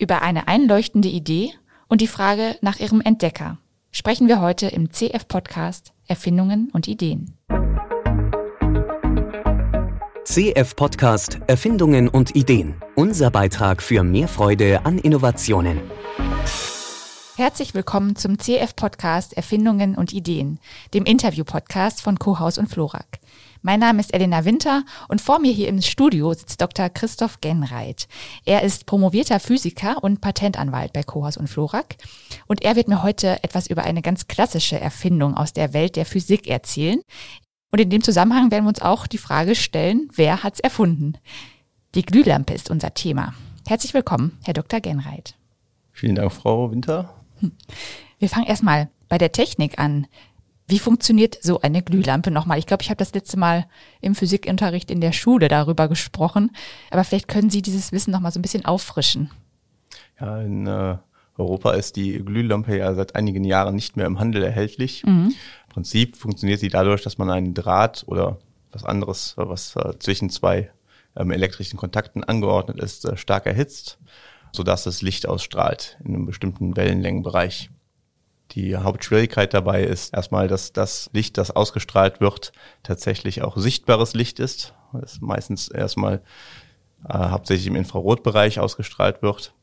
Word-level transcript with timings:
Über 0.00 0.22
eine 0.22 0.46
einleuchtende 0.46 1.08
Idee 1.08 1.50
und 1.88 2.00
die 2.00 2.06
Frage 2.06 2.56
nach 2.60 2.78
ihrem 2.78 3.00
Entdecker 3.00 3.58
sprechen 3.90 4.28
wir 4.28 4.40
heute 4.40 4.68
im 4.68 4.92
CF-Podcast 4.92 5.92
Erfindungen 6.06 6.70
und 6.72 6.86
Ideen. 6.86 7.34
CF-Podcast 10.24 11.40
Erfindungen 11.48 12.08
und 12.08 12.36
Ideen. 12.36 12.76
Unser 12.94 13.32
Beitrag 13.32 13.82
für 13.82 14.04
mehr 14.04 14.28
Freude 14.28 14.86
an 14.86 14.98
Innovationen. 14.98 15.80
Herzlich 17.36 17.74
willkommen 17.74 18.14
zum 18.14 18.38
CF-Podcast 18.38 19.32
Erfindungen 19.36 19.96
und 19.96 20.12
Ideen, 20.12 20.60
dem 20.94 21.04
Interview-Podcast 21.06 22.02
von 22.02 22.20
Kohaus 22.20 22.56
und 22.56 22.68
Florak. 22.68 23.18
Mein 23.62 23.80
Name 23.80 24.00
ist 24.00 24.14
Elena 24.14 24.44
Winter 24.44 24.84
und 25.08 25.20
vor 25.20 25.40
mir 25.40 25.52
hier 25.52 25.68
im 25.68 25.82
Studio 25.82 26.32
sitzt 26.32 26.60
Dr. 26.60 26.88
Christoph 26.88 27.40
Genreit. 27.40 28.06
Er 28.44 28.62
ist 28.62 28.86
promovierter 28.86 29.40
Physiker 29.40 30.02
und 30.02 30.20
Patentanwalt 30.20 30.92
bei 30.92 31.02
Kohaus 31.02 31.36
und 31.36 31.48
Florak 31.48 31.96
und 32.46 32.62
er 32.62 32.76
wird 32.76 32.86
mir 32.86 33.02
heute 33.02 33.42
etwas 33.42 33.66
über 33.66 33.82
eine 33.82 34.00
ganz 34.00 34.28
klassische 34.28 34.78
Erfindung 34.78 35.36
aus 35.36 35.52
der 35.52 35.72
Welt 35.72 35.96
der 35.96 36.06
Physik 36.06 36.46
erzählen. 36.46 37.00
Und 37.72 37.80
in 37.80 37.90
dem 37.90 38.02
Zusammenhang 38.02 38.50
werden 38.50 38.64
wir 38.64 38.70
uns 38.70 38.80
auch 38.80 39.06
die 39.06 39.18
Frage 39.18 39.54
stellen, 39.54 40.08
wer 40.14 40.42
hat's 40.42 40.60
erfunden? 40.60 41.14
Die 41.94 42.02
Glühlampe 42.02 42.54
ist 42.54 42.70
unser 42.70 42.94
Thema. 42.94 43.34
Herzlich 43.66 43.92
willkommen, 43.92 44.38
Herr 44.44 44.54
Dr. 44.54 44.80
Genreit. 44.80 45.34
Vielen 45.92 46.14
Dank, 46.14 46.32
Frau 46.32 46.70
Winter. 46.70 47.12
Wir 48.18 48.28
fangen 48.28 48.46
erstmal 48.46 48.88
bei 49.08 49.18
der 49.18 49.32
Technik 49.32 49.78
an. 49.78 50.06
Wie 50.68 50.78
funktioniert 50.78 51.38
so 51.40 51.62
eine 51.62 51.82
Glühlampe 51.82 52.30
nochmal? 52.30 52.58
Ich 52.58 52.66
glaube, 52.66 52.82
ich 52.82 52.90
habe 52.90 52.98
das 52.98 53.14
letzte 53.14 53.38
Mal 53.38 53.66
im 54.02 54.14
Physikunterricht 54.14 54.90
in 54.90 55.00
der 55.00 55.12
Schule 55.12 55.48
darüber 55.48 55.88
gesprochen, 55.88 56.50
aber 56.90 57.04
vielleicht 57.04 57.26
können 57.26 57.48
Sie 57.48 57.62
dieses 57.62 57.90
Wissen 57.90 58.10
nochmal 58.10 58.32
so 58.32 58.38
ein 58.38 58.42
bisschen 58.42 58.66
auffrischen. 58.66 59.30
Ja, 60.20 60.42
in 60.42 60.66
äh, 60.66 60.98
Europa 61.38 61.72
ist 61.72 61.96
die 61.96 62.22
Glühlampe 62.22 62.76
ja 62.76 62.92
seit 62.92 63.16
einigen 63.16 63.44
Jahren 63.44 63.74
nicht 63.76 63.96
mehr 63.96 64.04
im 64.04 64.18
Handel 64.18 64.42
erhältlich. 64.42 65.04
Mhm. 65.06 65.32
Im 65.68 65.72
Prinzip 65.72 66.16
funktioniert 66.16 66.60
sie 66.60 66.68
dadurch, 66.68 67.02
dass 67.02 67.16
man 67.16 67.30
einen 67.30 67.54
Draht 67.54 68.04
oder 68.06 68.36
was 68.70 68.84
anderes, 68.84 69.34
was 69.36 69.74
äh, 69.76 69.98
zwischen 69.98 70.28
zwei 70.28 70.70
ähm, 71.16 71.30
elektrischen 71.30 71.78
Kontakten 71.78 72.24
angeordnet 72.24 72.78
ist, 72.78 73.06
äh, 73.06 73.16
stark 73.16 73.46
erhitzt, 73.46 73.98
sodass 74.52 74.84
das 74.84 75.00
Licht 75.00 75.26
ausstrahlt 75.26 75.96
in 76.04 76.14
einem 76.14 76.26
bestimmten 76.26 76.76
Wellenlängenbereich. 76.76 77.70
Die 78.52 78.76
Hauptschwierigkeit 78.76 79.52
dabei 79.52 79.84
ist 79.84 80.14
erstmal, 80.14 80.48
dass 80.48 80.72
das 80.72 81.10
Licht, 81.12 81.36
das 81.36 81.50
ausgestrahlt 81.50 82.20
wird, 82.20 82.52
tatsächlich 82.82 83.42
auch 83.42 83.56
sichtbares 83.56 84.14
Licht 84.14 84.40
ist. 84.40 84.74
Das 84.92 85.20
meistens 85.20 85.68
erstmal 85.68 86.22
äh, 87.06 87.12
hauptsächlich 87.12 87.66
im 87.66 87.76
Infrarotbereich 87.76 88.58
ausgestrahlt 88.58 89.22
wird. 89.22 89.54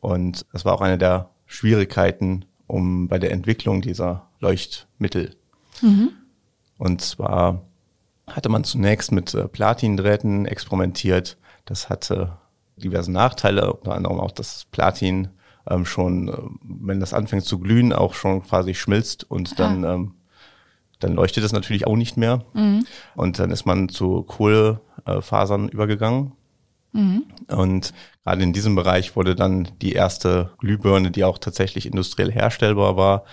Und 0.00 0.44
das 0.52 0.64
war 0.64 0.74
auch 0.74 0.82
eine 0.82 0.98
der 0.98 1.30
Schwierigkeiten 1.46 2.44
um 2.66 3.08
bei 3.08 3.18
der 3.18 3.30
Entwicklung 3.30 3.82
dieser 3.82 4.28
Leuchtmittel. 4.40 5.36
Mhm. 5.80 6.10
Und 6.78 7.00
zwar 7.00 7.62
hatte 8.26 8.48
man 8.48 8.64
zunächst 8.64 9.12
mit 9.12 9.34
äh, 9.34 9.48
Platindrähten 9.48 10.46
experimentiert. 10.46 11.38
Das 11.64 11.88
hatte 11.88 12.36
diverse 12.76 13.12
Nachteile, 13.12 13.72
unter 13.72 13.94
anderem 13.94 14.20
auch 14.20 14.32
das 14.32 14.66
Platin 14.70 15.28
ähm, 15.68 15.86
schon, 15.86 16.28
äh, 16.28 16.32
wenn 16.62 17.00
das 17.00 17.14
anfängt 17.14 17.44
zu 17.44 17.58
glühen, 17.58 17.92
auch 17.92 18.14
schon 18.14 18.42
quasi 18.42 18.74
schmilzt 18.74 19.30
und 19.30 19.58
dann, 19.58 19.84
ähm, 19.84 20.14
dann 21.00 21.14
leuchtet 21.14 21.44
es 21.44 21.52
natürlich 21.52 21.86
auch 21.86 21.96
nicht 21.96 22.16
mehr. 22.16 22.44
Mhm. 22.54 22.86
Und 23.14 23.38
dann 23.38 23.50
ist 23.50 23.66
man 23.66 23.88
zu 23.88 24.22
Kohlefasern 24.22 25.68
übergegangen. 25.68 26.32
Mhm. 26.92 27.24
Und 27.48 27.92
gerade 28.22 28.42
in 28.42 28.52
diesem 28.52 28.74
Bereich 28.74 29.16
wurde 29.16 29.34
dann 29.34 29.68
die 29.82 29.92
erste 29.92 30.50
Glühbirne, 30.58 31.10
die 31.10 31.24
auch 31.24 31.38
tatsächlich 31.38 31.86
industriell 31.86 32.30
herstellbar 32.30 32.96
war 32.96 33.24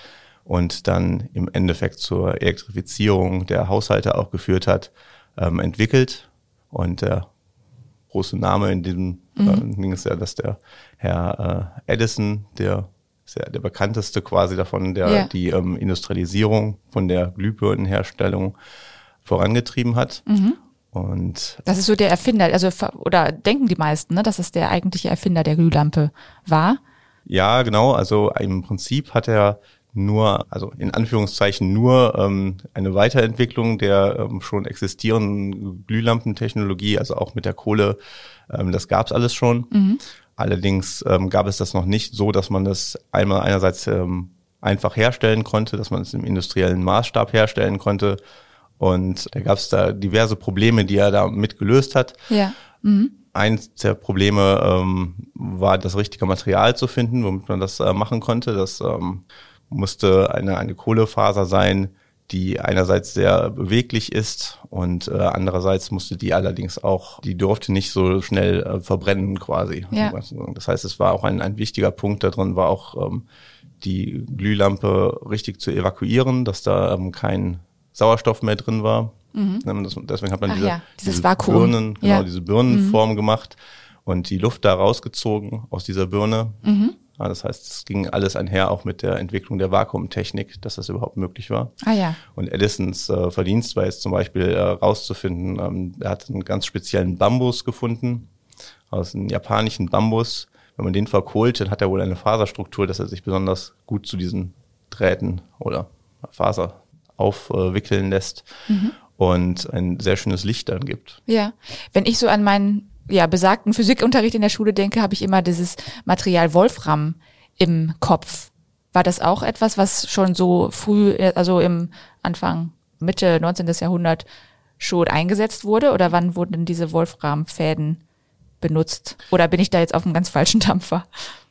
und 0.43 0.87
dann 0.87 1.29
im 1.33 1.49
Endeffekt 1.53 1.99
zur 1.99 2.41
Elektrifizierung 2.41 3.45
der 3.45 3.67
Haushalte 3.67 4.17
auch 4.17 4.31
geführt 4.31 4.67
hat, 4.67 4.91
ähm, 5.37 5.59
entwickelt. 5.59 6.29
Und 6.69 7.01
der 7.01 7.27
große 8.11 8.37
Name 8.37 8.71
in 8.71 8.83
diesem 8.83 9.21
mhm. 9.35 9.49
äh, 9.49 9.75
Ding 9.75 9.91
ist 9.91 10.05
ja, 10.05 10.15
dass 10.15 10.35
der 10.35 10.59
Herr 10.97 11.81
äh, 11.87 11.93
Edison, 11.93 12.45
der 12.57 12.89
ja 13.35 13.49
der 13.49 13.59
bekannteste 13.59 14.21
quasi 14.21 14.55
davon, 14.55 14.93
der 14.93 15.09
ja. 15.09 15.27
die 15.27 15.49
ähm, 15.49 15.77
Industrialisierung 15.77 16.77
von 16.89 17.07
der 17.07 17.27
Glühbirnenherstellung 17.27 18.57
vorangetrieben 19.21 19.95
hat. 19.95 20.23
Mhm. 20.25 20.53
Und 20.91 21.59
das 21.63 21.77
ist 21.77 21.85
so 21.85 21.95
der 21.95 22.09
Erfinder, 22.09 22.45
also 22.51 22.69
oder 22.95 23.31
denken 23.31 23.67
die 23.67 23.75
meisten, 23.75 24.13
ne, 24.15 24.23
dass 24.23 24.39
es 24.39 24.51
der 24.51 24.69
eigentliche 24.69 25.09
Erfinder 25.09 25.43
der 25.43 25.55
Glühlampe 25.55 26.11
war? 26.45 26.79
Ja, 27.23 27.61
genau. 27.61 27.93
Also 27.93 28.31
im 28.31 28.61
Prinzip 28.61 29.13
hat 29.13 29.29
er 29.29 29.61
nur, 29.93 30.45
also 30.49 30.71
in 30.77 30.91
Anführungszeichen 30.91 31.73
nur 31.73 32.15
ähm, 32.17 32.57
eine 32.73 32.93
Weiterentwicklung 32.93 33.77
der 33.77 34.17
ähm, 34.19 34.41
schon 34.41 34.65
existierenden 34.65 35.85
Glühlampentechnologie, 35.85 36.97
also 36.97 37.15
auch 37.15 37.35
mit 37.35 37.45
der 37.45 37.53
Kohle, 37.53 37.97
ähm, 38.51 38.71
das 38.71 38.87
gab's 38.87 39.11
alles 39.11 39.33
schon. 39.33 39.67
Mhm. 39.69 39.99
Allerdings 40.35 41.03
ähm, 41.07 41.29
gab 41.29 41.45
es 41.47 41.57
das 41.57 41.73
noch 41.73 41.85
nicht 41.85 42.13
so, 42.13 42.31
dass 42.31 42.49
man 42.49 42.63
das 42.63 42.97
einmal 43.11 43.41
einerseits 43.41 43.85
ähm, 43.87 44.31
einfach 44.61 44.95
herstellen 44.95 45.43
konnte, 45.43 45.75
dass 45.75 45.91
man 45.91 46.03
es 46.03 46.13
im 46.13 46.23
industriellen 46.23 46.83
Maßstab 46.83 47.33
herstellen 47.33 47.77
konnte. 47.77 48.17
Und 48.77 49.27
da 49.35 49.41
gab 49.41 49.57
es 49.57 49.69
da 49.69 49.91
diverse 49.91 50.35
Probleme, 50.35 50.85
die 50.85 50.97
er 50.97 51.11
da 51.11 51.27
mitgelöst 51.27 51.95
hat. 51.95 52.13
Ja. 52.29 52.53
Mhm. 52.81 53.11
Eins 53.33 53.73
der 53.75 53.93
Probleme 53.93 54.61
ähm, 54.63 55.15
war, 55.33 55.77
das 55.77 55.95
richtige 55.95 56.25
Material 56.25 56.75
zu 56.75 56.87
finden, 56.87 57.23
womit 57.23 57.47
man 57.47 57.59
das 57.59 57.79
äh, 57.79 57.93
machen 57.93 58.19
konnte. 58.19 58.53
Das 58.53 58.81
ähm, 58.81 59.23
musste 59.71 60.33
eine, 60.33 60.57
eine 60.57 60.75
Kohlefaser 60.75 61.45
sein, 61.45 61.89
die 62.31 62.59
einerseits 62.59 63.13
sehr 63.13 63.49
beweglich 63.49 64.11
ist 64.13 64.59
und 64.69 65.09
äh, 65.09 65.17
andererseits 65.17 65.91
musste 65.91 66.15
die 66.15 66.33
allerdings 66.33 66.81
auch, 66.81 67.19
die 67.21 67.35
durfte 67.35 67.73
nicht 67.73 67.91
so 67.91 68.21
schnell 68.21 68.63
äh, 68.63 68.79
verbrennen 68.79 69.37
quasi. 69.39 69.85
Ja. 69.91 70.13
Das 70.53 70.67
heißt, 70.67 70.85
es 70.85 70.99
war 70.99 71.11
auch 71.11 71.25
ein, 71.25 71.41
ein 71.41 71.57
wichtiger 71.57 71.91
Punkt 71.91 72.23
darin, 72.23 72.55
war 72.55 72.69
auch 72.69 73.11
ähm, 73.11 73.23
die 73.83 74.23
Glühlampe 74.37 75.19
richtig 75.29 75.59
zu 75.59 75.71
evakuieren, 75.71 76.45
dass 76.45 76.63
da 76.63 76.93
ähm, 76.93 77.11
kein 77.11 77.59
Sauerstoff 77.91 78.41
mehr 78.43 78.55
drin 78.55 78.83
war. 78.83 79.11
Mhm. 79.33 79.83
Das, 79.83 79.95
deswegen 80.03 80.31
hat 80.31 80.41
man 80.41 80.53
diese, 80.53 80.67
ja, 80.67 80.81
diese 80.99 81.21
Birnen, 81.21 81.95
genau, 81.95 82.07
ja. 82.07 82.23
diese 82.23 82.41
Birnenform 82.41 83.11
mhm. 83.11 83.15
gemacht 83.15 83.57
und 84.03 84.29
die 84.29 84.37
Luft 84.37 84.63
da 84.63 84.73
rausgezogen 84.73 85.63
aus 85.69 85.83
dieser 85.83 86.07
Birne. 86.07 86.53
Mhm. 86.63 86.95
Ja, 87.21 87.27
das 87.27 87.43
heißt, 87.43 87.67
es 87.67 87.85
ging 87.85 88.09
alles 88.09 88.35
einher 88.35 88.71
auch 88.71 88.83
mit 88.83 89.03
der 89.03 89.17
Entwicklung 89.17 89.59
der 89.59 89.69
Vakuumtechnik, 89.69 90.59
dass 90.59 90.75
das 90.75 90.89
überhaupt 90.89 91.17
möglich 91.17 91.51
war. 91.51 91.71
Ah 91.85 91.93
ja. 91.93 92.15
Und 92.33 92.51
Edisons 92.51 93.09
äh, 93.09 93.29
Verdienst 93.29 93.75
war 93.75 93.85
jetzt 93.85 94.01
zum 94.01 94.11
Beispiel 94.11 94.49
äh, 94.49 94.59
rauszufinden, 94.59 95.59
ähm, 95.59 95.93
er 95.99 96.09
hat 96.09 96.27
einen 96.29 96.43
ganz 96.43 96.65
speziellen 96.65 97.17
Bambus 97.17 97.63
gefunden, 97.63 98.27
aus 98.89 99.13
einem 99.13 99.29
japanischen 99.29 99.87
Bambus. 99.87 100.47
Wenn 100.77 100.85
man 100.85 100.93
den 100.93 101.05
verkohlt, 101.05 101.59
dann 101.59 101.69
hat 101.69 101.81
er 101.81 101.91
wohl 101.91 102.01
eine 102.01 102.15
Faserstruktur, 102.15 102.87
dass 102.87 102.99
er 102.99 103.07
sich 103.07 103.21
besonders 103.21 103.75
gut 103.85 104.07
zu 104.07 104.17
diesen 104.17 104.55
Drähten 104.89 105.41
oder 105.59 105.91
Faser 106.31 106.81
aufwickeln 107.17 108.09
lässt. 108.09 108.45
Mhm 108.67 108.93
und 109.21 109.71
ein 109.71 109.99
sehr 109.99 110.17
schönes 110.17 110.43
Licht 110.45 110.69
dann 110.69 110.83
gibt. 110.83 111.21
Ja, 111.27 111.53
wenn 111.93 112.07
ich 112.07 112.17
so 112.17 112.27
an 112.27 112.43
meinen 112.43 112.90
ja, 113.09 113.27
besagten 113.27 113.73
Physikunterricht 113.73 114.35
in 114.35 114.41
der 114.41 114.49
Schule 114.49 114.73
denke, 114.73 115.01
habe 115.01 115.13
ich 115.13 115.21
immer 115.21 115.41
dieses 115.41 115.75
Material 116.05 116.53
Wolfram 116.53 117.15
im 117.57 117.93
Kopf. 117.99 118.51
War 118.93 119.03
das 119.03 119.21
auch 119.21 119.43
etwas, 119.43 119.77
was 119.77 120.09
schon 120.09 120.35
so 120.35 120.69
früh, 120.71 121.15
also 121.35 121.59
im 121.59 121.89
Anfang, 122.23 122.71
Mitte 122.99 123.39
19. 123.41 123.67
Jahrhundert 123.79 124.25
schon 124.77 125.07
eingesetzt 125.07 125.63
wurde? 125.63 125.91
Oder 125.91 126.11
wann 126.11 126.35
wurden 126.35 126.65
diese 126.65 126.91
Wolframfäden 126.91 128.03
benutzt? 128.59 129.17
Oder 129.31 129.47
bin 129.47 129.59
ich 129.59 129.69
da 129.69 129.79
jetzt 129.79 129.93
auf 129.93 130.05
einem 130.05 130.13
ganz 130.13 130.29
falschen 130.29 130.59
Dampfer? 130.65 131.05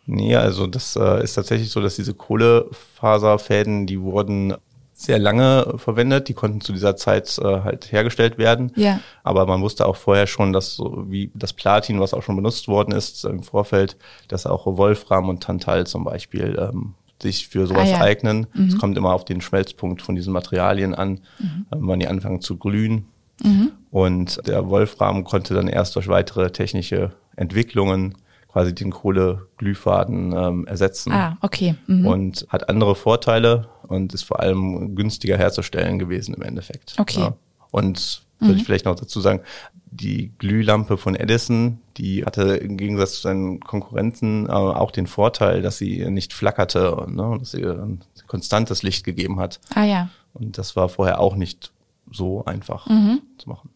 Nee, 0.07 0.35
also 0.35 0.67
das 0.67 0.97
äh, 0.97 1.23
ist 1.23 1.35
tatsächlich 1.35 1.71
so, 1.71 1.81
dass 1.81 1.97
diese 1.97 2.15
Kohlefaserfäden, 2.15 3.87
die 3.87 4.01
wurden 4.01 4.55
sehr 5.01 5.19
lange 5.19 5.75
verwendet. 5.77 6.29
Die 6.29 6.35
konnten 6.35 6.61
zu 6.61 6.73
dieser 6.73 6.97
Zeit 6.97 7.39
äh, 7.39 7.63
halt 7.63 7.91
hergestellt 7.91 8.39
werden. 8.39 8.73
Ja. 8.77 9.01
Aber 9.23 9.47
man 9.47 9.63
wusste 9.63 9.87
auch 9.87 9.97
vorher 9.97 10.27
schon, 10.27 10.53
dass 10.53 10.75
so 10.75 11.07
wie 11.09 11.31
das 11.35 11.53
Platin, 11.53 12.01
was 12.01 12.13
auch 12.13 12.23
schon 12.23 12.37
benutzt 12.37 12.69
worden 12.69 12.93
ist 12.93 13.25
im 13.25 13.43
Vorfeld, 13.43 13.97
dass 14.29 14.47
auch 14.47 14.67
Wolfram 14.67 15.29
und 15.29 15.43
Tantal 15.43 15.87
zum 15.87 16.05
Beispiel 16.05 16.59
ähm, 16.61 16.95
sich 17.23 17.49
für 17.49 17.67
sowas 17.67 17.89
ah, 17.89 17.93
ja. 17.93 18.01
eignen. 18.01 18.47
Es 18.53 18.75
mhm. 18.75 18.79
kommt 18.79 18.99
immer 18.99 19.13
auf 19.13 19.25
den 19.25 19.41
Schmelzpunkt 19.41 20.03
von 20.03 20.17
diesen 20.17 20.33
Materialien 20.33 20.95
an, 20.95 21.21
mhm. 21.39 21.67
äh, 21.71 21.77
wann 21.79 22.01
die 22.01 22.09
anfangen 22.09 22.41
zu 22.41 22.57
glühen. 22.57 23.07
Mhm. 23.43 23.73
Und 23.91 24.47
der 24.47 24.69
Wolfram 24.69 25.25
konnte 25.25 25.55
dann 25.55 25.69
erst 25.69 25.97
durch 25.97 26.09
weitere 26.09 26.51
technische 26.51 27.13
Entwicklungen 27.37 28.17
quasi 28.53 28.75
den 28.75 28.91
Kohleglühfaden 28.91 30.33
ähm, 30.37 30.67
ersetzen. 30.67 31.13
Ah, 31.13 31.37
okay. 31.41 31.75
Mhm. 31.87 32.07
Und 32.07 32.47
hat 32.49 32.69
andere 32.69 32.95
Vorteile 32.95 33.69
und 33.87 34.13
ist 34.15 34.25
vor 34.25 34.41
allem 34.41 34.95
günstiger 34.95 35.37
herzustellen 35.39 35.99
gewesen 35.99 36.35
im 36.35 36.43
Endeffekt. 36.43 36.95
Okay. 36.99 37.21
Ja. 37.21 37.35
Und 37.71 38.23
Sollte 38.43 38.57
ich 38.57 38.65
vielleicht 38.65 38.87
noch 38.87 38.95
dazu 38.95 39.21
sagen, 39.21 39.43
die 39.91 40.33
Glühlampe 40.39 40.97
von 40.97 41.15
Edison, 41.15 41.79
die 41.99 42.25
hatte 42.25 42.55
im 42.57 42.79
Gegensatz 42.79 43.17
zu 43.17 43.23
seinen 43.23 43.61
Konkurrenten 43.61 44.47
äh, 44.47 44.53
auch 44.53 44.93
den 44.93 45.07
Vorteil, 45.07 45.61
dass 45.61 45.77
sie 45.77 46.09
nicht 46.11 46.33
flackerte, 46.33 47.05
ne, 47.09 47.37
dass 47.39 47.51
sie 47.51 47.65
ein 47.67 48.01
konstantes 48.29 48.83
Licht 48.83 49.05
gegeben 49.05 49.41
hat. 49.41 49.61
Ah 49.75 49.85
ja. 49.85 50.09
Und 50.33 50.57
das 50.57 50.75
war 50.75 50.89
vorher 50.89 51.21
auch 51.21 51.35
nicht 51.37 51.73
so 52.11 52.45
einfach 52.47 52.87
Mhm. 52.87 53.21
zu 53.37 53.49
machen. 53.51 53.70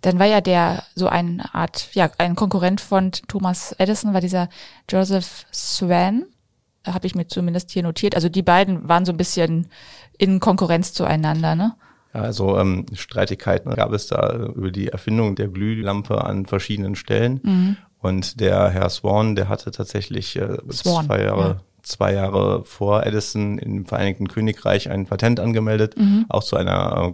Dann 0.00 0.18
war 0.18 0.26
ja 0.26 0.40
der 0.40 0.82
so 0.94 1.08
eine 1.08 1.54
Art, 1.54 1.88
ja, 1.92 2.10
ein 2.18 2.34
Konkurrent 2.34 2.80
von 2.80 3.12
Thomas 3.28 3.72
Edison, 3.78 4.14
war 4.14 4.20
dieser 4.20 4.48
Joseph 4.88 5.46
Swan. 5.52 6.24
Habe 6.86 7.06
ich 7.06 7.14
mir 7.14 7.26
zumindest 7.26 7.70
hier 7.70 7.82
notiert. 7.82 8.14
Also 8.14 8.28
die 8.28 8.42
beiden 8.42 8.88
waren 8.88 9.04
so 9.04 9.12
ein 9.12 9.16
bisschen 9.16 9.68
in 10.18 10.40
Konkurrenz 10.40 10.92
zueinander, 10.92 11.54
ne? 11.54 11.74
Ja, 12.14 12.20
also 12.22 12.58
ähm, 12.58 12.86
Streitigkeiten 12.94 13.74
gab 13.74 13.92
es 13.92 14.06
da 14.06 14.32
über 14.54 14.70
die 14.70 14.88
Erfindung 14.88 15.34
der 15.34 15.48
Glühlampe 15.48 16.24
an 16.24 16.46
verschiedenen 16.46 16.94
Stellen. 16.94 17.40
Mhm. 17.42 17.76
Und 17.98 18.40
der 18.40 18.70
Herr 18.70 18.88
Swan, 18.88 19.34
der 19.34 19.48
hatte 19.48 19.70
tatsächlich 19.72 20.36
äh, 20.36 20.56
Swan, 20.70 21.06
zwei 21.06 21.22
Jahre, 21.24 21.42
ja. 21.42 21.56
zwei 21.82 22.12
Jahre 22.12 22.64
vor 22.64 23.04
Edison 23.04 23.58
im 23.58 23.84
Vereinigten 23.84 24.28
Königreich 24.28 24.88
ein 24.88 25.06
Patent 25.06 25.40
angemeldet, 25.40 25.96
Mhm. 25.98 26.26
auch 26.28 26.44
zu 26.44 26.56
einer 26.56 26.96
äh, 26.96 27.12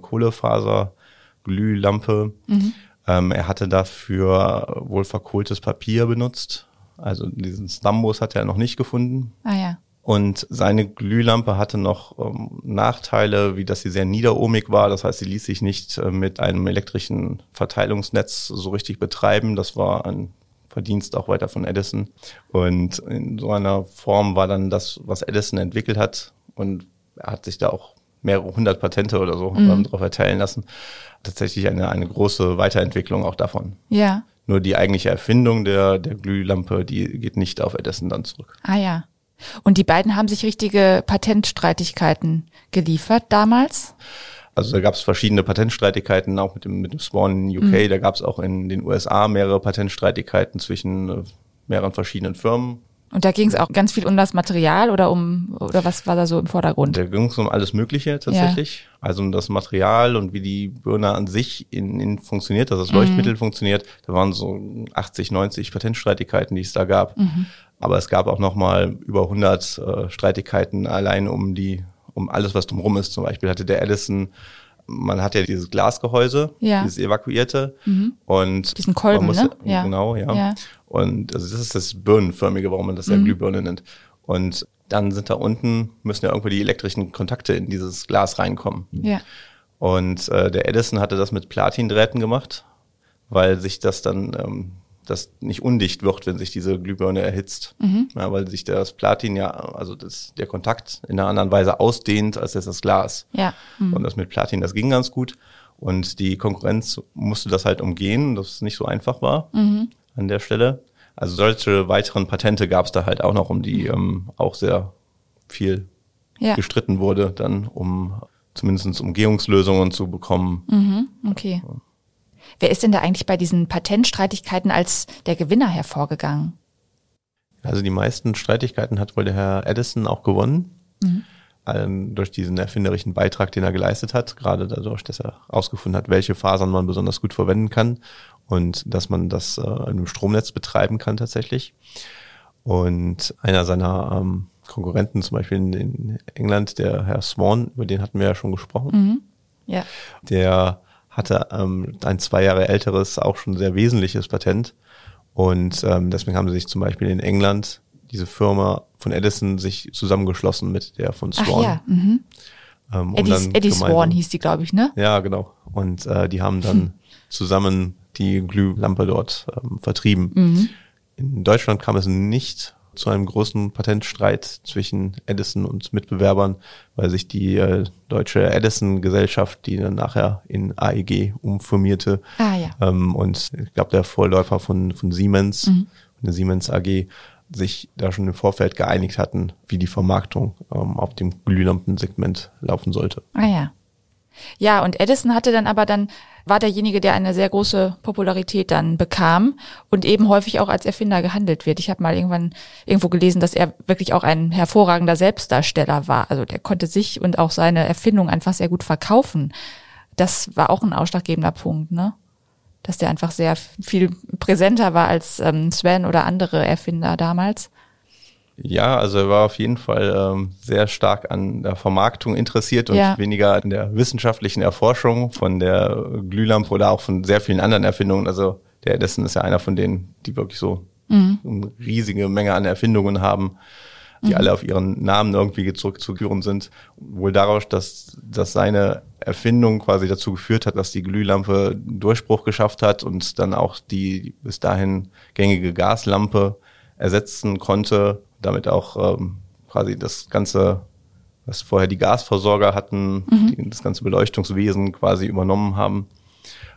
Kohlefaser-Glühlampe. 1.43 2.33
Mhm. 2.47 2.73
Ähm, 3.07 3.33
er 3.33 3.49
hatte 3.49 3.69
dafür 3.69 4.81
wohl 4.81 5.05
verkohltes 5.05 5.61
Papier 5.61 6.07
benutzt. 6.07 6.67
Also 6.97 7.27
diesen 7.27 7.69
Stambus 7.69 8.21
hat 8.21 8.37
er 8.37 8.45
noch 8.45 8.57
nicht 8.57 8.77
gefunden. 8.77 9.33
Ah 9.45 9.57
ja. 9.57 9.79
Und 10.03 10.47
seine 10.51 10.89
Glühlampe 10.89 11.57
hatte 11.57 11.79
noch 11.79 12.19
ähm, 12.19 12.61
Nachteile, 12.65 13.57
wie 13.57 13.65
dass 13.65 13.83
sie 13.83 13.91
sehr 13.91 14.05
niederohmig 14.05 14.69
war. 14.69 14.89
Das 14.89 15.05
heißt, 15.05 15.21
sie 15.21 15.25
ließ 15.25 15.45
sich 15.45 15.63
nicht 15.63 15.99
äh, 15.99 16.11
mit 16.11 16.41
einem 16.41 16.67
elektrischen 16.67 17.43
Verteilungsnetz 17.53 18.49
so 18.49 18.71
richtig 18.71 18.99
betreiben. 18.99 19.55
Das 19.55 19.77
war 19.77 20.07
ein 20.07 20.33
Verdienst 20.67 21.17
auch 21.17 21.29
weiter 21.29 21.49
von 21.49 21.65
Edison. 21.65 22.09
Und 22.51 22.99
in 23.01 23.39
so 23.39 23.53
einer 23.53 23.85
Form 23.85 24.35
war 24.35 24.49
dann 24.49 24.71
das, 24.71 25.01
was 25.05 25.23
Edison 25.23 25.59
entwickelt 25.59 25.97
hat. 25.97 26.33
Und 26.55 26.87
er 27.17 27.33
hat 27.33 27.45
sich 27.45 27.59
da 27.59 27.69
auch 27.69 27.95
mehrere 28.23 28.55
hundert 28.55 28.81
Patente 28.81 29.19
oder 29.19 29.37
so 29.37 29.55
ähm, 29.57 29.85
drauf 29.85 30.01
erteilen 30.01 30.39
lassen. 30.39 30.65
Tatsächlich 31.23 31.69
eine, 31.69 31.89
eine 31.89 32.07
große 32.07 32.59
Weiterentwicklung 32.59 33.25
auch 33.25 33.35
davon. 33.35 33.77
Ja. 33.89 34.25
Nur 34.47 34.61
die 34.61 34.77
eigentliche 34.77 35.11
Erfindung 35.11 35.65
der, 35.65 35.99
der 35.99 36.15
Glühlampe, 36.15 36.85
die 36.85 37.19
geht 37.19 37.37
nicht 37.37 37.61
auf 37.61 37.75
Edison 37.75 38.09
dann 38.09 38.25
zurück. 38.25 38.57
Ah 38.63 38.77
ja. 38.77 39.05
Und 39.63 39.79
die 39.79 39.85
beiden 39.85 40.17
haben 40.17 40.29
sich 40.29 40.45
richtige 40.45 41.03
Patentstreitigkeiten 41.07 42.47
geliefert 42.71 43.25
damals. 43.29 43.95
Also 44.55 44.73
da 44.73 44.81
gab 44.81 44.95
es 44.95 45.01
verschiedene 45.01 45.43
Patentstreitigkeiten, 45.43 46.39
auch 46.39 46.55
mit 46.55 46.65
dem, 46.65 46.81
mit 46.81 46.93
dem 46.93 47.01
Swan 47.01 47.51
in 47.51 47.59
UK. 47.59 47.89
Da 47.89 47.99
gab 47.99 48.15
es 48.15 48.23
auch 48.23 48.39
in 48.39 48.69
den 48.69 48.85
USA 48.85 49.27
mehrere 49.27 49.61
Patentstreitigkeiten 49.61 50.61
zwischen 50.61 51.09
äh, 51.09 51.23
mehreren 51.69 51.93
verschiedenen 51.93 52.35
Firmen. 52.35 52.83
Und 53.13 53.27
da 53.27 53.31
ging 53.31 53.47
es 53.47 53.55
auch 53.55 53.69
ganz 53.69 53.93
viel 53.93 54.07
um 54.07 54.17
das 54.17 54.33
Material 54.33 54.89
oder 54.91 55.11
um 55.11 55.55
oder 55.61 55.85
was 55.85 56.07
war 56.07 56.17
da 56.17 56.27
so 56.27 56.39
im 56.39 56.47
Vordergrund? 56.47 56.97
Da 56.97 57.05
ging 57.05 57.27
es 57.27 57.37
um 57.37 57.49
alles 57.49 57.75
Mögliche 57.75 58.19
tatsächlich. 58.19 58.89
Also 59.03 59.23
um 59.23 59.33
das 59.33 59.51
Material 59.51 60.17
und 60.17 60.33
wie 60.33 60.41
die 60.41 60.69
Birne 60.69 61.13
an 61.13 61.27
sich 61.27 61.67
in, 61.71 62.01
in 62.01 62.19
funktioniert, 62.19 62.71
dass 62.71 62.79
das 62.79 62.91
Leuchtmittel 62.91 63.37
funktioniert. 63.37 63.85
Da 64.07 64.15
waren 64.15 64.33
so 64.33 64.59
80, 64.95 65.31
90 65.31 65.73
Patentstreitigkeiten, 65.73 66.57
die 66.57 66.63
es 66.63 66.73
da 66.73 66.85
gab. 66.85 67.15
Aber 67.79 67.99
es 67.99 68.09
gab 68.09 68.29
auch 68.29 68.39
noch 68.39 68.55
mal 68.55 68.97
über 69.07 69.25
100 69.25 69.79
äh, 69.79 70.09
Streitigkeiten 70.09 70.87
allein 70.87 71.29
um 71.29 71.55
die 71.55 71.85
um 72.15 72.29
alles, 72.29 72.55
was 72.55 72.67
drumherum 72.67 72.97
ist. 72.97 73.13
Zum 73.13 73.25
Beispiel 73.25 73.49
hatte 73.49 73.65
der 73.65 73.83
Edison 73.83 74.29
man 74.87 75.23
hat 75.23 75.35
ja 75.35 75.43
dieses 75.43 75.71
Glasgehäuse, 75.71 76.55
Ja. 76.61 76.83
dieses 76.83 76.99
evakuierte 76.99 77.77
und 78.27 78.77
Diesen 78.79 78.95
Kolben, 78.95 79.27
man 79.27 79.37
ne? 79.37 79.51
Ja. 79.65 79.83
Genau, 79.85 80.17
ja. 80.17 80.33
Ja. 80.35 80.55
Und 80.87 81.35
also 81.35 81.51
das 81.51 81.61
ist 81.61 81.75
das 81.75 81.95
Birnenförmige, 81.95 82.71
warum 82.71 82.87
man 82.87 82.97
das 82.97 83.07
ja 83.07 83.17
Glühbirne 83.17 83.63
nennt. 83.63 83.83
Und 84.23 84.67
dann 84.89 85.11
sind 85.11 85.31
da 85.31 85.35
unten, 85.35 85.91
müssen 86.03 86.27
ja 86.27 86.31
irgendwo 86.33 86.49
die 86.51 86.61
elektrischen 86.61 87.13
Kontakte 87.13 87.55
in 87.55 87.69
dieses 87.71 88.07
Glas 88.07 88.39
reinkommen. 88.39 88.87
Ja. 88.93 89.21
Und 89.79 90.29
äh, 90.29 90.51
der 90.51 90.69
Edison 90.69 91.01
hatte 91.01 91.17
das 91.17 91.33
mit 91.33 91.49
Platindrähten 91.49 92.21
gemacht, 92.21 92.65
weil 93.31 93.59
sich 93.59 93.81
das 93.81 94.03
dann 94.03 94.37
ähm, 94.39 94.73
das 95.07 95.31
nicht 95.41 95.63
undicht 95.63 96.03
wird, 96.03 96.27
wenn 96.27 96.39
sich 96.39 96.51
diese 96.53 96.79
Glühbirne 96.79 97.21
erhitzt. 97.23 97.75
Ja, 98.15 98.31
weil 98.31 98.49
sich 98.49 98.63
das 98.65 98.93
Platin 98.93 99.35
ja, 99.37 99.51
also 99.51 99.95
das, 99.97 100.33
der 100.37 100.47
Kontakt 100.47 101.03
in 101.09 101.19
einer 101.19 101.29
anderen 101.29 101.51
Weise 101.51 101.81
ausdehnt 101.81 102.39
als 102.39 102.55
jetzt 102.55 102.67
das 102.67 102.81
Glas. 102.83 103.27
Ja. 103.33 103.53
Mhm. 103.79 103.95
Und 103.95 104.03
das 104.05 104.17
mit 104.17 104.29
Platin, 104.29 104.61
das 104.61 104.75
ging 104.75 104.91
ganz 104.91 105.11
gut. 105.11 105.35
Und 105.79 106.21
die 106.21 106.39
Konkurrenz 106.39 107.01
musste 107.15 107.49
das 107.49 107.65
halt 107.65 107.81
umgehen, 107.81 108.37
das 108.37 108.63
nicht 108.63 108.77
so 108.77 108.85
einfach 108.85 109.21
war 109.23 109.49
Mhm. 109.53 109.91
an 110.15 110.29
der 110.29 110.39
Stelle. 110.39 110.85
Also 111.17 111.35
solche 111.35 111.89
weiteren 111.89 112.27
Patente 112.29 112.69
gab 112.69 112.87
es 112.87 112.93
da 112.93 113.05
halt 113.05 113.23
auch 113.25 113.35
noch, 113.35 113.51
um 113.51 113.63
die 113.63 113.87
ähm, 113.87 114.31
auch 114.37 114.55
sehr 114.55 114.93
viel 115.49 115.89
Ja. 116.39 116.55
gestritten 116.55 117.01
wurde, 117.01 117.31
dann 117.33 117.67
um 117.67 118.23
zumindest 118.55 119.01
Umgehungslösungen 119.01 119.91
zu 119.91 120.09
bekommen. 120.11 120.65
Mhm. 120.71 121.09
Okay. 121.31 121.63
Wer 122.61 122.71
ist 122.71 122.83
denn 122.83 122.93
da 122.93 123.01
eigentlich 123.01 123.27
bei 123.27 123.37
diesen 123.37 123.67
Patentstreitigkeiten 123.69 124.71
als 124.71 125.07
der 125.27 125.37
Gewinner 125.37 125.69
hervorgegangen? 125.69 126.55
Also 127.63 127.83
die 127.83 127.91
meisten 127.91 128.35
Streitigkeiten 128.35 128.99
hat 128.99 129.17
wohl 129.17 129.25
der 129.25 129.35
Herr 129.35 129.67
Edison 129.67 130.07
auch 130.07 130.23
gewonnen. 130.23 130.79
Ähm, 131.65 132.15
durch 132.17 132.33
diesen 132.33 132.59
erfinderischen 132.59 133.15
Beitrag, 133.15 133.53
den 133.53 133.63
er 133.63 133.71
geleistet 133.71 134.15
hat, 134.15 134.37
gerade 134.37 134.67
dadurch, 134.67 135.05
dass 135.05 135.21
er 135.21 135.35
herausgefunden 135.47 135.97
hat, 135.97 136.09
welche 136.09 136.35
Fasern 136.35 136.71
man 136.71 136.87
besonders 136.89 137.21
gut 137.21 137.35
verwenden 137.35 137.71
kann 137.71 138.01
und 138.49 138.83
dass 138.93 139.09
man 139.11 139.29
das 139.29 139.59
äh, 139.59 139.63
in 139.63 139.83
einem 139.83 140.07
Stromnetz 140.09 140.51
betreiben 140.51 140.99
kann 140.99 141.17
tatsächlich. 141.17 141.73
Und 142.65 143.35
einer 143.43 143.65
seiner 143.65 144.19
ähm, 144.21 144.47
Konkurrenten, 144.67 145.23
zum 145.23 145.37
Beispiel 145.37 145.59
in, 145.59 145.73
in 145.73 146.19
England, 146.35 146.79
der 146.79 147.05
Herr 147.05 147.23
Swan, 147.23 147.71
über 147.75 147.87
den 147.87 148.03
hatten 148.03 148.19
wir 148.19 148.27
ja 148.27 148.35
schon 148.35 148.53
gesprochen, 148.53 149.23
Ja. 149.67 149.85
der 150.23 150.81
hatte 151.13 151.47
ähm, 151.53 151.97
ein 152.05 152.19
zwei 152.19 152.43
Jahre 152.43 152.69
älteres, 152.69 153.19
auch 153.19 153.37
schon 153.37 153.57
sehr 153.57 153.75
wesentliches 153.75 154.29
Patent. 154.29 154.75
Und 155.35 155.85
ähm, 155.85 156.11
deswegen 156.11 156.37
haben 156.37 156.49
sie 156.49 156.55
sich 156.55 156.67
zum 156.67 156.81
Beispiel 156.81 157.09
in 157.09 157.21
England 157.21 157.81
diese 158.11 158.27
Firma 158.27 158.83
von 158.99 159.13
Edison 159.13 159.59
sich 159.59 159.91
zusammengeschlossen 159.93 160.73
mit 160.73 160.99
der 160.99 161.13
von 161.13 161.31
Ach 161.37 161.47
Swan. 161.47 161.63
ja. 161.63 161.83
Mhm. 161.87 162.21
ähm, 162.93 163.15
um 163.15 163.17
Eddie, 163.17 163.51
Eddie 163.55 163.71
Swan 163.71 164.11
hieß 164.11 164.29
die, 164.29 164.39
glaube 164.39 164.63
ich, 164.63 164.73
ne? 164.73 164.93
Ja, 164.97 165.21
genau. 165.21 165.53
Und 165.73 166.07
äh, 166.07 166.29
die 166.29 166.43
haben 166.43 166.61
dann 166.61 166.95
zusammen 167.29 167.95
die 168.17 168.41
Glühlampe 168.47 169.07
dort 169.07 169.47
ähm, 169.63 169.79
vertrieben. 169.81 170.31
Mhm. 170.35 170.69
In 171.17 171.45
Deutschland 171.45 171.81
kam 171.81 171.97
es 171.97 172.07
nicht 172.07 172.75
zu 172.95 173.11
einem 173.11 173.27
großen 173.27 173.73
Patentstreit 173.73 174.45
zwischen 174.45 175.17
Edison 175.27 175.65
und 175.65 175.93
Mitbewerbern, 175.93 176.57
weil 176.97 177.09
sich 177.11 177.27
die 177.29 177.57
äh, 177.57 177.85
deutsche 178.09 178.51
Edison-Gesellschaft, 178.53 179.67
die 179.67 179.77
dann 179.77 179.95
nachher 179.95 180.43
in 180.49 180.77
AEG 180.77 181.35
umformierte, 181.43 182.21
Ah 182.39 182.57
ja. 182.57 182.71
ähm, 182.81 183.15
und 183.15 183.51
ich 183.63 183.73
glaube 183.75 183.91
der 183.91 184.05
Vorläufer 184.05 184.59
von, 184.61 184.93
von 184.93 185.13
Siemens, 185.13 185.67
Mhm. 185.67 185.87
von 185.87 186.25
der 186.25 186.33
Siemens 186.33 186.71
AG, 186.71 187.07
sich 187.55 187.91
da 187.97 188.13
schon 188.13 188.27
im 188.29 188.35
Vorfeld 188.35 188.77
geeinigt 188.77 189.19
hatten, 189.19 189.53
wie 189.69 189.77
die 189.79 189.87
Vermarktung 189.87 190.55
ähm, 190.75 190.97
auf 190.99 191.15
dem 191.15 191.45
Glühlampensegment 191.45 192.51
laufen 192.61 192.93
sollte. 192.93 193.23
Ah 193.35 193.47
ja. 193.47 193.73
Ja, 194.59 194.85
und 194.85 195.01
Edison 195.01 195.35
hatte 195.35 195.53
dann 195.53 195.67
aber 195.67 195.87
dann, 195.87 196.09
war 196.45 196.59
derjenige, 196.59 197.01
der 197.01 197.15
eine 197.15 197.35
sehr 197.35 197.49
große 197.49 197.99
Popularität 198.03 198.71
dann 198.71 198.97
bekam 198.97 199.59
und 199.91 200.05
eben 200.05 200.29
häufig 200.29 200.61
auch 200.61 200.69
als 200.69 200.87
Erfinder 200.87 201.23
gehandelt 201.23 201.67
wird. 201.67 201.79
Ich 201.79 201.91
habe 201.91 202.03
mal 202.03 202.17
irgendwann 202.17 202.55
irgendwo 202.85 203.09
gelesen, 203.09 203.41
dass 203.41 203.55
er 203.55 203.75
wirklich 203.87 204.13
auch 204.13 204.25
ein 204.25 204.51
hervorragender 204.51 205.17
Selbstdarsteller 205.17 206.09
war. 206.09 206.31
Also 206.31 206.45
der 206.45 206.59
konnte 206.59 206.87
sich 206.87 207.21
und 207.21 207.39
auch 207.39 207.51
seine 207.51 207.87
Erfindung 207.87 208.29
einfach 208.29 208.55
sehr 208.55 208.69
gut 208.69 208.83
verkaufen. 208.83 209.53
Das 210.17 210.57
war 210.57 210.71
auch 210.71 210.83
ein 210.83 210.93
ausschlaggebender 210.93 211.53
Punkt, 211.53 211.93
ne? 211.93 212.15
Dass 212.83 212.99
der 212.99 213.11
einfach 213.11 213.31
sehr 213.31 213.55
viel 213.55 214.11
präsenter 214.41 214.93
war 214.93 215.07
als 215.07 215.39
ähm, 215.39 215.71
Sven 215.71 216.05
oder 216.05 216.25
andere 216.25 216.67
Erfinder 216.67 217.17
damals. 217.17 217.71
Ja, 218.57 218.99
also 218.99 219.19
er 219.19 219.29
war 219.29 219.47
auf 219.47 219.59
jeden 219.59 219.77
Fall 219.77 220.15
ähm, 220.17 220.51
sehr 220.61 220.87
stark 220.87 221.31
an 221.31 221.63
der 221.63 221.75
Vermarktung 221.77 222.37
interessiert 222.37 222.91
und 222.91 222.97
Ja. 222.97 223.17
weniger 223.19 223.63
an 223.63 223.71
der 223.71 223.95
wissenschaftlichen 223.95 224.63
Erforschung 224.63 225.33
von 225.33 225.59
der 225.59 226.21
Glühlampe 226.29 226.71
oder 226.71 226.91
auch 226.91 227.01
von 227.01 227.25
sehr 227.25 227.41
vielen 227.41 227.61
anderen 227.61 227.85
Erfindungen. 227.85 228.27
Also 228.27 228.61
der 228.85 228.95
Edison 228.95 229.25
ist 229.25 229.35
ja 229.35 229.43
einer 229.43 229.59
von 229.59 229.75
denen, 229.77 230.15
die 230.27 230.37
wirklich 230.37 230.59
so 230.59 230.85
eine 231.45 231.71
riesige 231.79 232.29
Menge 232.29 232.55
an 232.55 232.65
Erfindungen 232.65 233.21
haben, 233.21 233.57
die 234.23 234.35
alle 234.37 234.53
auf 234.53 234.63
ihren 234.63 235.03
Namen 235.03 235.35
irgendwie 235.35 235.73
zurückzuführen 235.73 236.43
sind. 236.43 236.71
Wohl 236.97 237.33
daraus, 237.33 237.69
dass, 237.69 238.17
dass 238.23 238.53
seine 238.53 239.03
Erfindung 239.19 239.81
quasi 239.81 240.07
dazu 240.09 240.33
geführt 240.33 240.65
hat, 240.67 240.77
dass 240.77 240.93
die 240.93 241.03
Glühlampe 241.03 241.73
einen 241.75 242.01
Durchbruch 242.01 242.45
geschafft 242.45 242.83
hat 242.83 243.03
und 243.03 243.39
dann 243.39 243.53
auch 243.53 243.79
die 243.81 244.35
bis 244.43 244.61
dahin 244.61 245.09
gängige 245.35 245.73
Gaslampe 245.73 246.57
ersetzen 247.03 247.59
konnte, 247.59 248.23
damit 248.41 248.69
auch 248.69 249.19
ähm, 249.19 249.39
quasi 249.69 249.99
das 249.99 250.31
ganze, 250.31 250.83
was 251.47 251.61
vorher 251.61 251.89
die 251.89 251.99
Gasversorger 251.99 252.75
hatten, 252.75 253.25
die 253.51 253.69
das 253.69 253.83
ganze 253.83 254.05
Beleuchtungswesen 254.05 254.93
quasi 254.93 255.27
übernommen 255.27 255.75
haben. 255.77 256.07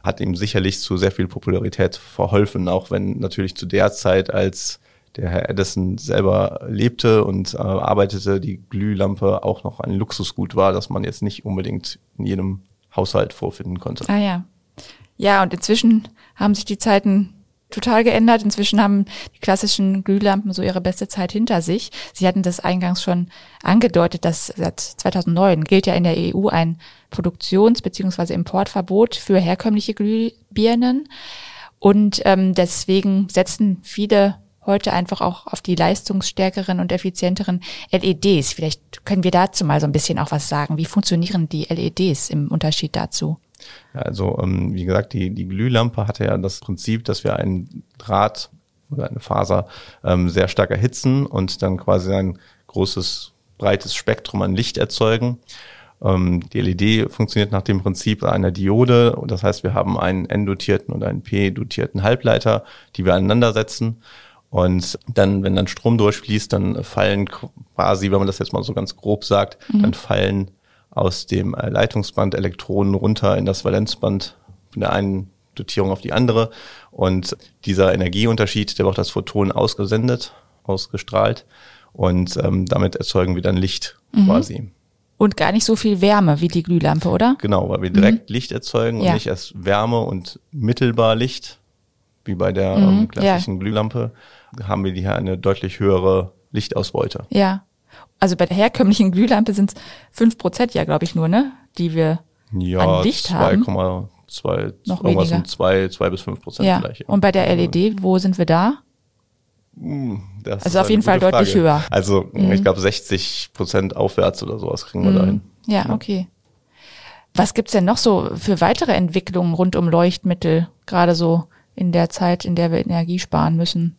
hat 0.03 0.19
ihm 0.21 0.35
sicherlich 0.35 0.79
zu 0.79 0.97
sehr 0.97 1.11
viel 1.11 1.27
Popularität 1.27 1.95
verholfen, 1.95 2.67
auch 2.67 2.89
wenn 2.89 3.19
natürlich 3.19 3.55
zu 3.55 3.67
der 3.67 3.91
Zeit, 3.91 4.33
als 4.33 4.79
der 5.15 5.29
Herr 5.29 5.49
Edison 5.49 5.97
selber 5.97 6.65
lebte 6.67 7.23
und 7.23 7.53
äh, 7.53 7.57
arbeitete, 7.57 8.39
die 8.39 8.61
Glühlampe 8.69 9.43
auch 9.43 9.63
noch 9.63 9.79
ein 9.79 9.91
Luxusgut 9.91 10.55
war, 10.55 10.73
das 10.73 10.89
man 10.89 11.03
jetzt 11.03 11.21
nicht 11.21 11.45
unbedingt 11.45 11.99
in 12.17 12.25
jedem 12.25 12.61
Haushalt 12.95 13.31
vorfinden 13.33 13.79
konnte. 13.79 14.05
Ah 14.07 14.17
ja. 14.17 14.43
Ja, 15.17 15.43
und 15.43 15.53
inzwischen 15.53 16.07
haben 16.35 16.55
sich 16.55 16.65
die 16.65 16.77
Zeiten 16.77 17.33
total 17.75 18.03
geändert. 18.03 18.43
Inzwischen 18.43 18.81
haben 18.81 19.05
die 19.35 19.39
klassischen 19.39 20.03
Glühlampen 20.03 20.53
so 20.53 20.61
ihre 20.61 20.81
beste 20.81 21.07
Zeit 21.07 21.31
hinter 21.31 21.61
sich. 21.61 21.91
Sie 22.13 22.27
hatten 22.27 22.41
das 22.41 22.59
eingangs 22.59 23.03
schon 23.03 23.27
angedeutet, 23.61 24.25
dass 24.25 24.47
seit 24.47 24.79
2009 24.79 25.63
gilt 25.63 25.87
ja 25.87 25.93
in 25.93 26.03
der 26.03 26.15
EU 26.17 26.47
ein 26.47 26.79
Produktions- 27.11 27.81
bzw. 27.81 28.33
Importverbot 28.33 29.15
für 29.15 29.39
herkömmliche 29.39 29.93
Glühbirnen. 29.93 31.07
Und 31.79 32.21
ähm, 32.25 32.53
deswegen 32.53 33.27
setzen 33.29 33.79
viele 33.83 34.37
heute 34.65 34.93
einfach 34.93 35.21
auch 35.21 35.47
auf 35.47 35.61
die 35.61 35.75
leistungsstärkeren 35.75 36.79
und 36.79 36.91
effizienteren 36.91 37.61
LEDs. 37.91 38.53
Vielleicht 38.53 39.05
können 39.05 39.23
wir 39.23 39.31
dazu 39.31 39.65
mal 39.65 39.79
so 39.79 39.85
ein 39.85 39.91
bisschen 39.91 40.19
auch 40.19 40.31
was 40.31 40.49
sagen. 40.49 40.77
Wie 40.77 40.85
funktionieren 40.85 41.47
die 41.49 41.65
LEDs 41.65 42.29
im 42.29 42.47
Unterschied 42.47 42.95
dazu? 42.95 43.37
Also 43.93 44.39
ähm, 44.41 44.73
wie 44.73 44.85
gesagt, 44.85 45.13
die, 45.13 45.29
die 45.29 45.47
Glühlampe 45.47 46.07
hatte 46.07 46.25
ja 46.25 46.37
das 46.37 46.59
Prinzip, 46.59 47.05
dass 47.05 47.23
wir 47.23 47.37
einen 47.37 47.83
Draht 47.97 48.49
oder 48.91 49.09
eine 49.09 49.19
Faser 49.19 49.67
ähm, 50.03 50.29
sehr 50.29 50.47
stark 50.47 50.71
erhitzen 50.71 51.25
und 51.25 51.61
dann 51.61 51.77
quasi 51.77 52.13
ein 52.13 52.39
großes, 52.67 53.33
breites 53.57 53.95
Spektrum 53.95 54.41
an 54.41 54.55
Licht 54.55 54.77
erzeugen. 54.77 55.39
Ähm, 56.01 56.41
die 56.51 56.61
LED 56.61 57.11
funktioniert 57.11 57.51
nach 57.51 57.61
dem 57.61 57.81
Prinzip 57.81 58.23
einer 58.23 58.51
Diode. 58.51 59.17
Das 59.27 59.43
heißt, 59.43 59.63
wir 59.63 59.73
haben 59.73 59.99
einen 59.99 60.25
N-dotierten 60.25 60.93
und 60.93 61.03
einen 61.03 61.21
P-dotierten 61.21 62.03
Halbleiter, 62.03 62.63
die 62.95 63.05
wir 63.05 63.13
aneinander 63.13 63.53
setzen. 63.53 64.01
Und 64.49 64.99
dann, 65.13 65.43
wenn 65.43 65.55
dann 65.55 65.67
Strom 65.67 65.97
durchfließt, 65.97 66.53
dann 66.53 66.83
fallen 66.83 67.27
quasi, 67.75 68.11
wenn 68.11 68.19
man 68.19 68.27
das 68.27 68.39
jetzt 68.39 68.53
mal 68.53 68.63
so 68.63 68.73
ganz 68.73 68.95
grob 68.95 69.25
sagt, 69.25 69.57
mhm. 69.73 69.81
dann 69.81 69.93
fallen 69.93 70.51
aus 70.95 71.27
dem 71.27 71.53
äh, 71.53 71.69
Leitungsband 71.69 72.33
Elektronen 72.33 72.95
runter 72.95 73.37
in 73.37 73.45
das 73.45 73.63
Valenzband 73.63 74.35
von 74.71 74.79
der 74.79 74.93
einen 74.93 75.29
Dotierung 75.53 75.91
auf 75.91 76.01
die 76.01 76.13
andere. 76.13 76.49
Und 76.91 77.37
dieser 77.65 77.93
Energieunterschied, 77.93 78.79
der 78.79 78.85
wird 78.85 78.97
das 78.97 79.11
Photon 79.11 79.51
ausgesendet, 79.51 80.33
ausgestrahlt. 80.63 81.45
Und 81.93 82.37
ähm, 82.37 82.65
damit 82.65 82.95
erzeugen 82.95 83.35
wir 83.35 83.41
dann 83.41 83.57
Licht 83.57 83.97
mhm. 84.11 84.25
quasi. 84.25 84.71
Und 85.17 85.37
gar 85.37 85.51
nicht 85.51 85.63
so 85.63 85.77
viel 85.77 86.01
Wärme 86.01 86.41
wie 86.41 86.49
die 86.49 86.63
Glühlampe, 86.63 87.07
oder? 87.09 87.37
Genau, 87.39 87.69
weil 87.69 87.81
wir 87.81 87.89
direkt 87.89 88.29
mhm. 88.29 88.33
Licht 88.33 88.51
erzeugen 88.51 88.99
und 88.99 89.05
ja. 89.05 89.13
nicht 89.13 89.27
erst 89.27 89.53
Wärme 89.63 90.01
und 90.01 90.39
mittelbar 90.51 91.15
Licht, 91.15 91.59
wie 92.25 92.35
bei 92.35 92.51
der 92.51 92.77
mhm. 92.77 92.83
ähm, 92.83 93.07
klassischen 93.07 93.55
ja. 93.55 93.59
Glühlampe, 93.59 94.11
haben 94.63 94.83
wir 94.83 94.91
hier 94.91 95.15
eine 95.15 95.37
deutlich 95.37 95.79
höhere 95.79 96.33
Lichtausbeute. 96.51 97.25
Ja. 97.29 97.63
Also 98.19 98.35
bei 98.35 98.45
der 98.45 98.57
herkömmlichen 98.57 99.11
Glühlampe 99.11 99.53
sind 99.53 99.73
es 99.73 99.81
fünf 100.11 100.37
Prozent 100.37 100.73
ja, 100.73 100.83
glaube 100.83 101.05
ich, 101.05 101.15
nur, 101.15 101.27
ne? 101.27 101.51
Die 101.77 101.93
wir 101.93 102.19
ja, 102.53 102.79
an 102.79 103.03
Licht 103.03 103.27
2, 103.27 103.33
haben. 103.35 104.09
2, 104.27 104.73
noch 104.85 105.03
irgendwas 105.03 105.29
weniger. 105.29 105.35
um 105.37 105.45
zwei, 105.45 105.87
zwei 105.89 106.09
bis 106.09 106.21
fünf 106.21 106.41
Prozent 106.41 106.67
ja. 106.67 106.79
vielleicht. 106.79 107.01
Ja. 107.01 107.07
Und 107.07 107.21
bei 107.21 107.31
der 107.31 107.53
LED, 107.55 108.01
wo 108.01 108.17
sind 108.17 108.37
wir 108.37 108.45
da? 108.45 108.79
Hm, 109.77 110.21
das 110.43 110.63
also 110.63 110.79
auf 110.79 110.89
jeden 110.89 111.01
Fall 111.01 111.19
Frage. 111.19 111.31
deutlich 111.31 111.55
höher. 111.55 111.83
Also 111.89 112.29
mhm. 112.31 112.51
ich 112.51 112.61
glaube 112.61 112.79
60 112.79 113.51
Prozent 113.53 113.95
aufwärts 113.95 114.41
oder 114.41 114.57
sowas 114.57 114.85
kriegen 114.85 115.03
wir 115.03 115.11
mhm. 115.11 115.17
dahin. 115.17 115.41
Ja, 115.67 115.85
ja, 115.87 115.93
okay. 115.93 116.27
Was 117.33 117.53
gibt's 117.53 117.73
denn 117.73 117.85
noch 117.85 117.97
so 117.97 118.29
für 118.35 118.61
weitere 118.61 118.93
Entwicklungen 118.93 119.53
rund 119.53 119.75
um 119.75 119.89
Leuchtmittel, 119.89 120.69
gerade 120.85 121.15
so 121.15 121.45
in 121.75 121.91
der 121.91 122.09
Zeit, 122.09 122.45
in 122.45 122.55
der 122.55 122.71
wir 122.71 122.79
Energie 122.79 123.19
sparen 123.19 123.57
müssen? 123.57 123.97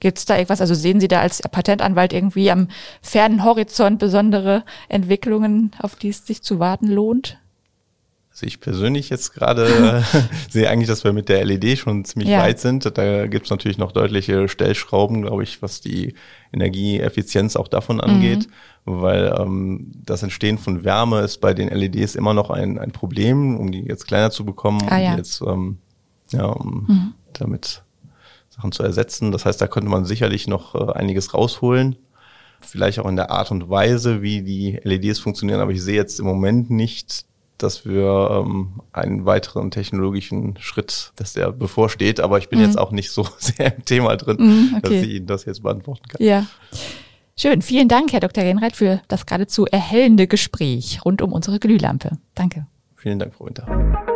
Gibt 0.00 0.18
es 0.18 0.26
da 0.26 0.34
irgendwas? 0.34 0.60
Also 0.60 0.74
sehen 0.74 1.00
Sie 1.00 1.08
da 1.08 1.20
als 1.20 1.40
Patentanwalt 1.42 2.12
irgendwie 2.12 2.50
am 2.50 2.68
fernen 3.00 3.44
Horizont 3.44 3.98
besondere 3.98 4.64
Entwicklungen, 4.88 5.70
auf 5.78 5.96
die 5.96 6.10
es 6.10 6.26
sich 6.26 6.42
zu 6.42 6.58
warten 6.58 6.88
lohnt? 6.88 7.38
Also 8.30 8.46
ich 8.46 8.60
persönlich 8.60 9.08
jetzt 9.08 9.32
gerade 9.32 10.04
sehe 10.50 10.68
eigentlich, 10.68 10.88
dass 10.88 11.04
wir 11.04 11.14
mit 11.14 11.30
der 11.30 11.42
LED 11.46 11.78
schon 11.78 12.04
ziemlich 12.04 12.28
ja. 12.28 12.40
weit 12.40 12.60
sind. 12.60 12.84
Da 12.98 13.26
gibt 13.26 13.46
es 13.46 13.50
natürlich 13.50 13.78
noch 13.78 13.92
deutliche 13.92 14.50
Stellschrauben, 14.50 15.22
glaube 15.22 15.42
ich, 15.42 15.62
was 15.62 15.80
die 15.80 16.14
Energieeffizienz 16.52 17.56
auch 17.56 17.68
davon 17.68 17.98
angeht, 17.98 18.46
mhm. 18.84 19.00
weil 19.00 19.34
ähm, 19.38 19.92
das 20.04 20.22
Entstehen 20.22 20.58
von 20.58 20.84
Wärme 20.84 21.20
ist 21.20 21.40
bei 21.40 21.54
den 21.54 21.70
LEDs 21.70 22.14
immer 22.14 22.34
noch 22.34 22.50
ein, 22.50 22.78
ein 22.78 22.92
Problem, 22.92 23.56
um 23.56 23.72
die 23.72 23.80
jetzt 23.80 24.06
kleiner 24.06 24.30
zu 24.30 24.44
bekommen, 24.44 24.82
ah, 24.90 24.96
um 24.96 25.02
ja. 25.02 25.16
jetzt 25.16 25.40
ähm, 25.40 25.78
ja, 26.32 26.44
um 26.44 26.86
mhm. 26.86 27.14
damit 27.32 27.85
Sachen 28.56 28.72
zu 28.72 28.82
ersetzen. 28.82 29.32
Das 29.32 29.44
heißt, 29.44 29.60
da 29.60 29.66
könnte 29.66 29.88
man 29.88 30.04
sicherlich 30.04 30.46
noch 30.46 30.74
äh, 30.74 30.92
einiges 30.92 31.34
rausholen. 31.34 31.96
Vielleicht 32.60 32.98
auch 32.98 33.08
in 33.08 33.16
der 33.16 33.30
Art 33.30 33.50
und 33.50 33.68
Weise, 33.68 34.22
wie 34.22 34.42
die 34.42 34.80
LEDs 34.82 35.18
funktionieren. 35.18 35.60
Aber 35.60 35.72
ich 35.72 35.82
sehe 35.82 35.94
jetzt 35.94 36.18
im 36.18 36.26
Moment 36.26 36.70
nicht, 36.70 37.26
dass 37.58 37.86
wir 37.86 38.44
ähm, 38.44 38.80
einen 38.92 39.24
weiteren 39.24 39.70
technologischen 39.70 40.56
Schritt, 40.58 41.12
dass 41.16 41.34
der 41.34 41.52
bevorsteht. 41.52 42.20
Aber 42.20 42.38
ich 42.38 42.48
bin 42.48 42.58
mhm. 42.58 42.66
jetzt 42.66 42.78
auch 42.78 42.92
nicht 42.92 43.10
so 43.10 43.26
sehr 43.38 43.76
im 43.76 43.84
Thema 43.84 44.16
drin, 44.16 44.36
mhm, 44.38 44.74
okay. 44.76 44.80
dass 44.82 44.92
ich 44.92 45.14
Ihnen 45.14 45.26
das 45.26 45.44
jetzt 45.44 45.62
beantworten 45.62 46.08
kann. 46.08 46.24
Ja. 46.24 46.46
Schön. 47.38 47.60
Vielen 47.60 47.88
Dank, 47.88 48.12
Herr 48.12 48.20
Dr. 48.20 48.44
Genreit, 48.44 48.74
für 48.74 49.02
das 49.08 49.26
geradezu 49.26 49.66
erhellende 49.66 50.26
Gespräch 50.26 51.00
rund 51.04 51.20
um 51.20 51.32
unsere 51.32 51.58
Glühlampe. 51.58 52.18
Danke. 52.34 52.66
Vielen 52.96 53.18
Dank, 53.18 53.34
Frau 53.34 53.46
Winter. 53.46 54.15